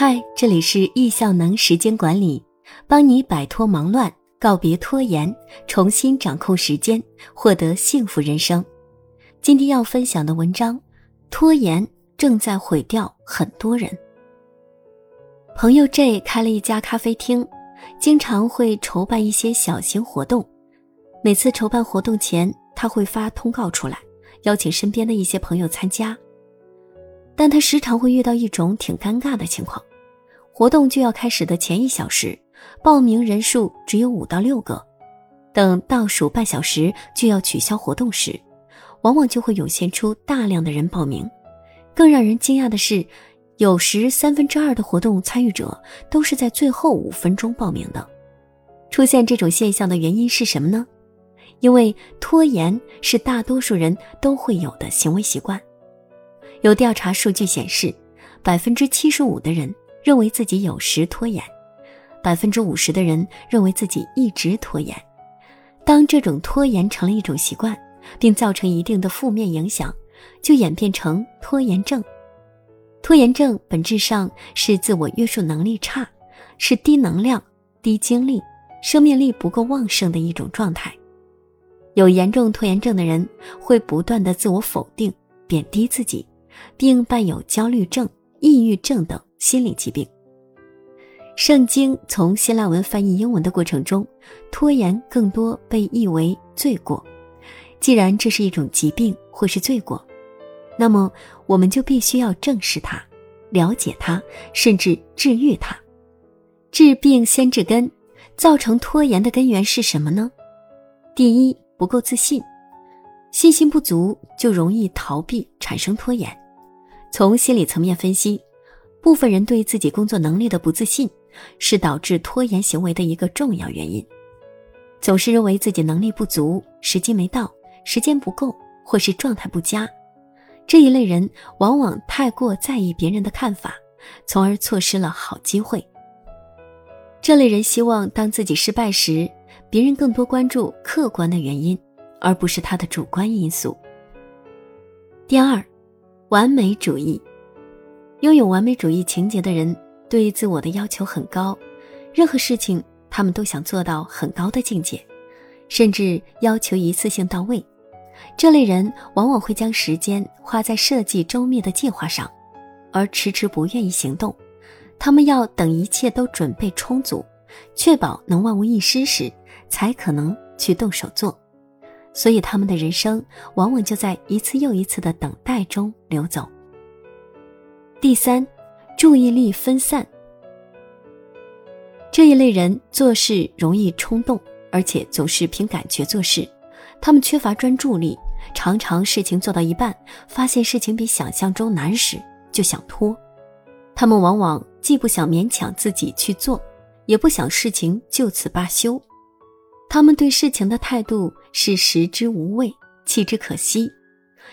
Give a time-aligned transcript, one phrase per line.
[0.00, 2.40] 嗨，这里是易效能时间管理，
[2.86, 5.34] 帮你摆脱忙乱，告别拖延，
[5.66, 7.02] 重新掌控时间，
[7.34, 8.64] 获得幸福人生。
[9.42, 10.80] 今天要分享的文章：
[11.30, 11.84] 拖延
[12.16, 13.90] 正在毁掉很多人。
[15.56, 17.44] 朋友 J 开了一家咖啡厅，
[17.98, 20.48] 经常会筹办一些小型活动。
[21.24, 23.98] 每次筹办活动前，他会发通告出来，
[24.44, 26.16] 邀请身边的一些朋友参加。
[27.38, 29.80] 但他时常会遇到一种挺尴尬的情况：
[30.52, 32.36] 活动就要开始的前一小时，
[32.82, 34.74] 报名人数只有五到六个；
[35.54, 38.38] 等倒数半小时就要取消活动时，
[39.02, 41.30] 往往就会涌现出大量的人报名。
[41.94, 43.06] 更让人惊讶的是，
[43.58, 45.80] 有时三分之二的活动参与者
[46.10, 48.04] 都是在最后五分钟报名的。
[48.90, 50.84] 出现这种现象的原因是什么呢？
[51.60, 55.60] 因为拖延是大多数人都会有的行为习惯。
[56.62, 57.94] 有调查数据显示，
[58.42, 59.72] 百分之七十五的人
[60.02, 61.42] 认为自己有时拖延，
[62.22, 64.96] 百分之五十的人认为自己一直拖延。
[65.84, 67.78] 当这种拖延成了一种习惯，
[68.18, 69.94] 并造成一定的负面影响，
[70.42, 72.02] 就演变成拖延症。
[73.02, 76.06] 拖延症本质上是自我约束能力差，
[76.58, 77.42] 是低能量、
[77.80, 78.42] 低精力、
[78.82, 80.92] 生命力不够旺盛的一种状态。
[81.94, 83.26] 有严重拖延症的人
[83.60, 85.12] 会不断的自我否定、
[85.46, 86.26] 贬低自己。
[86.76, 88.08] 并伴有焦虑症、
[88.40, 90.06] 抑郁症等心理疾病。
[91.36, 94.06] 圣经从希腊文翻译英文的过程中，
[94.50, 97.04] 拖延更多被译为罪过。
[97.78, 100.04] 既然这是一种疾病或是罪过，
[100.76, 101.10] 那么
[101.46, 103.00] 我们就必须要正视它、
[103.50, 104.20] 了解它，
[104.52, 105.76] 甚至治愈它。
[106.72, 107.90] 治病先治根，
[108.36, 110.30] 造成拖延的根源是什么呢？
[111.14, 112.42] 第一，不够自信，
[113.32, 116.37] 信心不足就容易逃避，产生拖延。
[117.10, 118.40] 从心理层面分析，
[119.00, 121.08] 部分人对自己工作能力的不自信，
[121.58, 124.04] 是导致拖延行为的一个重要原因。
[125.00, 127.50] 总是认为自己能力不足、时机没到、
[127.84, 129.88] 时间不够，或是状态不佳，
[130.66, 131.28] 这一类人
[131.58, 133.74] 往往太过在意别人的看法，
[134.26, 135.84] 从而错失了好机会。
[137.22, 139.28] 这类人希望当自己失败时，
[139.70, 141.78] 别人更多关注客观的原因，
[142.20, 143.76] 而不是他的主观因素。
[145.26, 145.64] 第二。
[146.30, 147.18] 完美主义，
[148.20, 149.74] 拥有完美主义情节的人
[150.10, 151.58] 对自我的要求很高，
[152.12, 155.02] 任何事情他们都想做到很高的境界，
[155.70, 157.64] 甚至要求一次性到位。
[158.36, 162.30] 这类人往往会将时间花在设计周密的计划上，
[162.92, 164.34] 而迟迟不愿意行动。
[164.98, 167.24] 他们要等一切都准备充足，
[167.74, 169.32] 确保能万无一失时，
[169.70, 171.38] 才可能去动手做。
[172.18, 173.24] 所以，他们的人生
[173.54, 176.48] 往往就在一次又一次的等待中流走。
[178.00, 178.44] 第三，
[178.96, 180.04] 注意力分散。
[182.10, 184.40] 这一类人做事容易冲动，
[184.72, 186.44] 而且总是凭感觉做事。
[187.00, 188.18] 他们缺乏专注力，
[188.52, 189.96] 常常事情做到一半，
[190.26, 193.16] 发现事情比想象中难时就想拖。
[193.94, 196.60] 他们往往既不想勉强自己去做，
[197.06, 199.00] 也不想事情就此罢休。
[199.88, 202.72] 他们对事情的态度是食之无味，
[203.06, 203.90] 弃之可惜。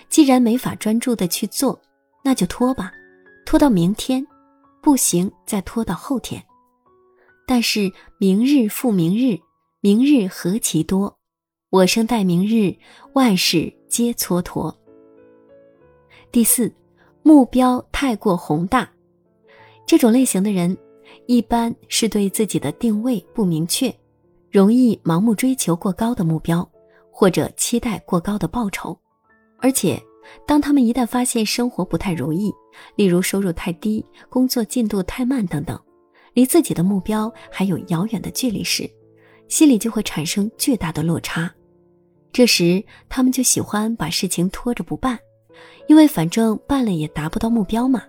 [0.09, 1.79] 既然没法专注的去做，
[2.23, 2.91] 那就拖吧，
[3.45, 4.25] 拖到明天，
[4.81, 6.41] 不行再拖到后天。
[7.45, 9.37] 但是明日复明日，
[9.81, 11.17] 明日何其多，
[11.69, 12.73] 我生待明日，
[13.13, 14.73] 万事皆蹉跎。
[16.31, 16.73] 第四，
[17.23, 18.89] 目标太过宏大，
[19.85, 20.75] 这种类型的人，
[21.27, 23.93] 一般是对自己的定位不明确。
[24.55, 26.65] 容易盲目追求过高的目标，
[27.11, 28.97] 或者期待过高的报酬，
[29.59, 30.01] 而且，
[30.47, 32.53] 当他们一旦发现生活不太如意，
[32.95, 35.77] 例如收入太低、工作进度太慢等等，
[36.33, 38.89] 离自己的目标还有遥远的距离时，
[39.49, 41.53] 心里就会产生巨大的落差。
[42.31, 45.19] 这时，他们就喜欢把事情拖着不办，
[45.87, 48.03] 因为反正办了也达不到目标嘛。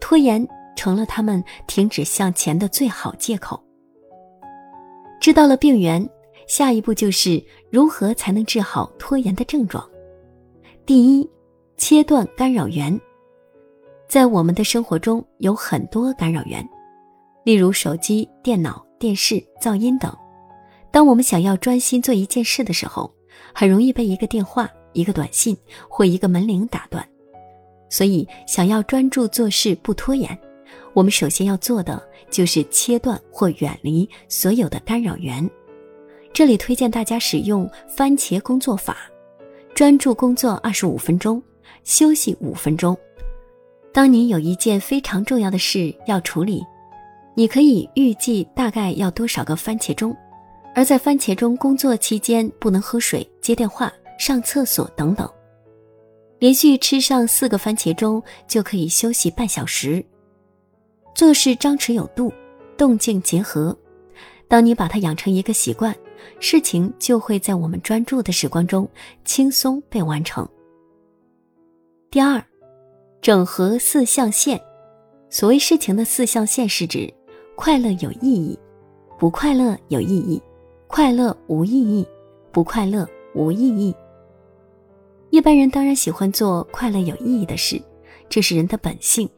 [0.00, 3.65] 拖延成了他们停止向前的最好借口。
[5.20, 6.08] 知道了病源，
[6.46, 9.84] 下一步就是如何才能治好拖延的症状。
[10.84, 11.28] 第一，
[11.76, 12.98] 切断干扰源。
[14.08, 16.66] 在我们的生活中有很多干扰源，
[17.44, 20.16] 例如手机、电脑、电视、噪音等。
[20.92, 23.12] 当我们想要专心做一件事的时候，
[23.52, 25.56] 很容易被一个电话、一个短信
[25.88, 27.04] 或一个门铃打断。
[27.90, 30.38] 所以，想要专注做事不拖延。
[30.92, 35.48] 我们首先要做的就是切断或远离所有的干扰源。
[36.32, 38.96] 这里推荐大家使用番茄工作法，
[39.74, 41.42] 专注工作二十五分钟，
[41.84, 42.96] 休息五分钟。
[43.92, 46.62] 当你有一件非常重要的事要处理，
[47.34, 50.14] 你可以预计大概要多少个番茄钟，
[50.74, 55.30] 而在番茄钟工作期间不能喝水、接电话、上厕所等等。
[56.38, 60.04] 连续吃上四个番茄钟就可以休息半小时。
[61.16, 62.30] 做事张弛有度，
[62.76, 63.74] 动静结合。
[64.48, 65.96] 当你把它养成一个习惯，
[66.40, 68.86] 事情就会在我们专注的时光中
[69.24, 70.46] 轻松被完成。
[72.10, 72.44] 第二。
[73.22, 74.60] 整合四象限，
[75.30, 77.12] 所谓事情的四象限是指
[77.56, 78.56] 快乐有意义，
[79.18, 80.40] 不快乐有意义，
[80.86, 82.06] 快乐无意义，
[82.52, 83.92] 不快乐无意义。
[85.30, 87.82] 一般人当然喜欢做快乐有意义的事，
[88.28, 89.28] 这是人的本性。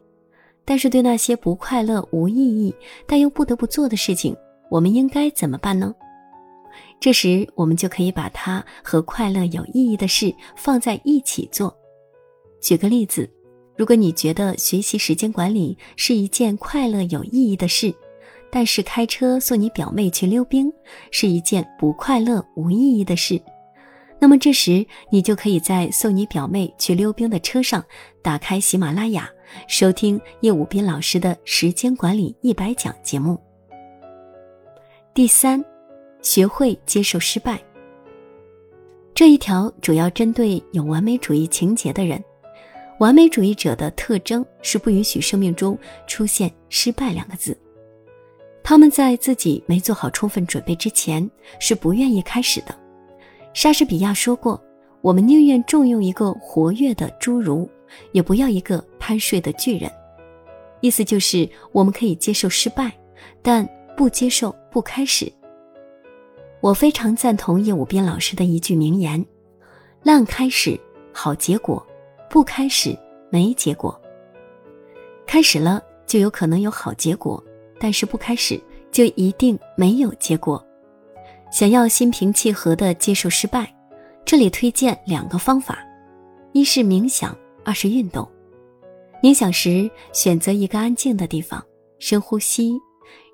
[0.69, 2.71] 但是对那些不快乐无意义
[3.07, 4.37] 但又不得不做的事情，
[4.69, 5.95] 我们应该怎么办呢？
[6.99, 11.75] 这时我们就可以把它和快乐有意义的事放在一起做。
[12.61, 13.27] 举个例子。
[13.75, 17.95] 如果你觉得学习时间管理是一件快乐有意义的事，
[18.51, 20.69] 但是开车送你表妹去溜冰
[21.11, 23.41] 是一件不快乐无意义的事，
[24.19, 27.81] 那么这时你就可以在送你表妹去溜冰的车上
[28.21, 29.31] 打开喜马拉雅，
[29.67, 33.39] 收听叶武斌老师的时间管理一百讲节目。
[35.13, 35.63] 第三，
[36.21, 37.59] 学会接受失败。
[39.13, 42.23] 这一条主要针对有完美主义情节的人。
[42.99, 47.57] 完美主义者的特征是不允许生命中出现“失败”两个字。
[48.61, 51.27] 他们在自己没做好充分准备之前
[51.59, 52.75] 是不愿意开始的。
[53.53, 54.61] 莎士比亚说过
[55.01, 57.69] ：“我们宁愿重用一个活跃的侏儒，
[58.11, 59.91] 也不要一个贪睡的巨人。”
[60.81, 62.91] 意思就是我们可以接受失败，
[63.41, 65.31] 但不接受不开始。
[66.61, 69.25] 我非常赞同叶武斌老师的一句名言
[70.03, 70.79] ：“烂开始，
[71.13, 71.85] 好结果。”
[72.29, 72.95] 不开始
[73.31, 73.99] 没结果，
[75.25, 77.43] 开始了就有可能有好结果，
[77.79, 80.63] 但是不开始就一定没有结果。
[81.51, 83.75] 想要心平气和的接受失败，
[84.23, 85.79] 这里推荐两个方法：
[86.51, 87.35] 一是冥想，
[87.69, 88.27] 二是运动。
[89.21, 91.63] 冥想时选择一个安静的地方，
[91.99, 92.73] 深呼吸，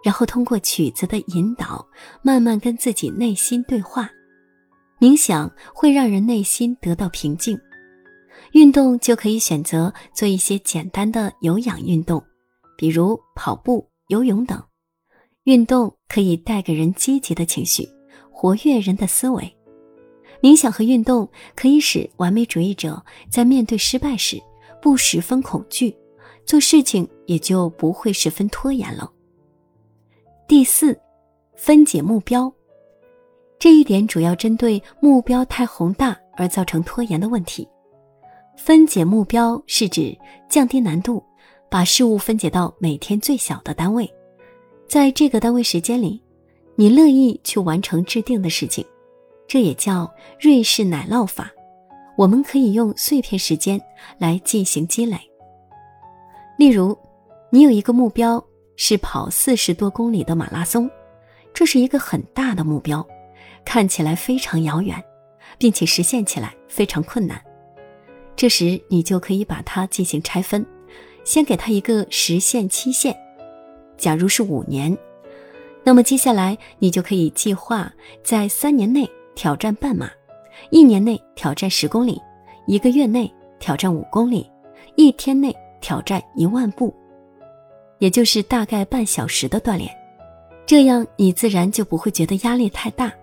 [0.04, 1.88] 然后通过曲子的引导，
[2.22, 4.10] 慢慢跟自己内心对话。
[5.00, 7.58] 冥想会让人内心得到平静。
[8.52, 12.22] 运动就可以选择做一些简单的有氧运动，
[12.78, 14.62] 比如跑步、游泳等。
[15.46, 17.88] 运动可以带给人积极的情绪，
[18.30, 19.55] 活跃人的思维。
[20.42, 24.42] 冥想和运动可以使完美主义者在面对失败时
[24.82, 25.96] 不十分恐惧，
[26.46, 29.12] 做事情也就不会十分拖延了。
[30.48, 31.00] 第四，
[31.56, 32.52] 分解目标。
[33.58, 37.68] 这一点主要针对目标太宏大而造成拖延的问题。
[38.56, 40.16] 分解目标是指
[40.48, 41.24] 降低难度，
[41.70, 44.10] 把事物分解到每天最小的单位，
[44.88, 46.22] 在这个单位时间里，
[46.76, 48.86] 你乐意去完成制定的事情，
[49.48, 51.52] 这也叫瑞士奶酪法。
[52.18, 53.82] 我们可以用碎片时间
[54.18, 55.20] 来进行积累。
[56.58, 56.98] 例如，
[57.50, 58.42] 你有一个目标
[58.78, 60.90] 是跑四十多公里的马拉松，
[61.54, 63.06] 这是一个很大的目标，
[63.66, 65.04] 看起来非常遥远，
[65.58, 67.42] 并且实现起来非常困难。
[68.38, 70.66] 这时，你就可以把它进行拆分，
[71.26, 73.14] 先给它一个实现期限，
[73.98, 74.98] 假如是五年，
[75.84, 77.92] 那么接下来你就可以计划
[78.24, 80.10] 在三年内挑战半马，
[80.72, 82.20] 一年内挑战十公里，
[82.66, 84.50] 一个月内挑战五公里，
[84.96, 86.94] 一天内挑战一万步，
[88.00, 89.90] 也就是大概半小时的锻炼，
[90.66, 93.14] 这样你自然就不会觉得压力太大。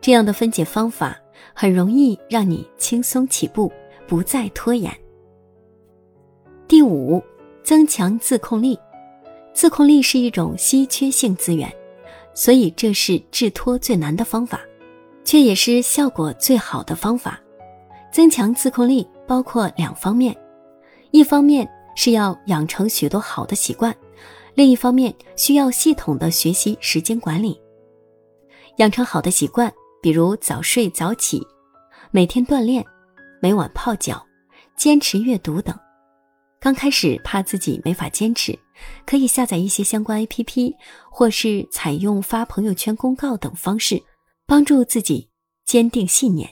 [0.00, 1.18] 这样的分解方法
[1.54, 3.72] 很容易让你轻松起步。
[4.08, 4.88] 不再拖延。
[6.68, 7.20] 第五，
[7.64, 8.78] 增强自控力。
[9.52, 11.68] 自控力是一种稀缺性资源，
[12.32, 14.60] 所以这是治脱最难的方法，
[15.26, 17.38] 却也是效果最好的方法。
[18.10, 20.34] 增强自控力包括两方面，
[21.10, 23.94] 一方面是要养成许多好的习惯，
[24.54, 27.60] 另一方面需要系统的学习时间管理。
[28.76, 31.46] 养成好的习惯，比如早睡早起，
[32.10, 32.82] 每天锻炼。
[33.38, 34.24] 每晚泡脚，
[34.76, 35.78] 坚持阅读等。
[36.58, 38.58] 刚开始怕自己没法坚持，
[39.04, 40.74] 可以下载一些相关 APP，
[41.10, 44.02] 或是采用发朋友圈公告等方式，
[44.46, 45.28] 帮助自己
[45.64, 46.48] 坚定信念。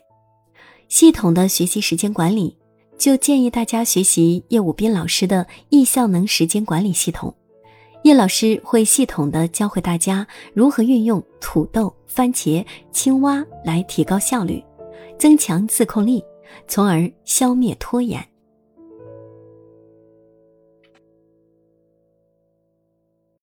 [0.88, 2.56] 系统的学习时间管理，
[2.98, 7.34] 就建议大家学习叶武斌老师的易效能时间管理系统。
[8.02, 14.62] 叶老师会系统的教会大家如何运用土豆、番茄、青蛙来提高效率，
[15.18, 16.22] 增强自控力。
[16.68, 18.24] 从而消灭拖延。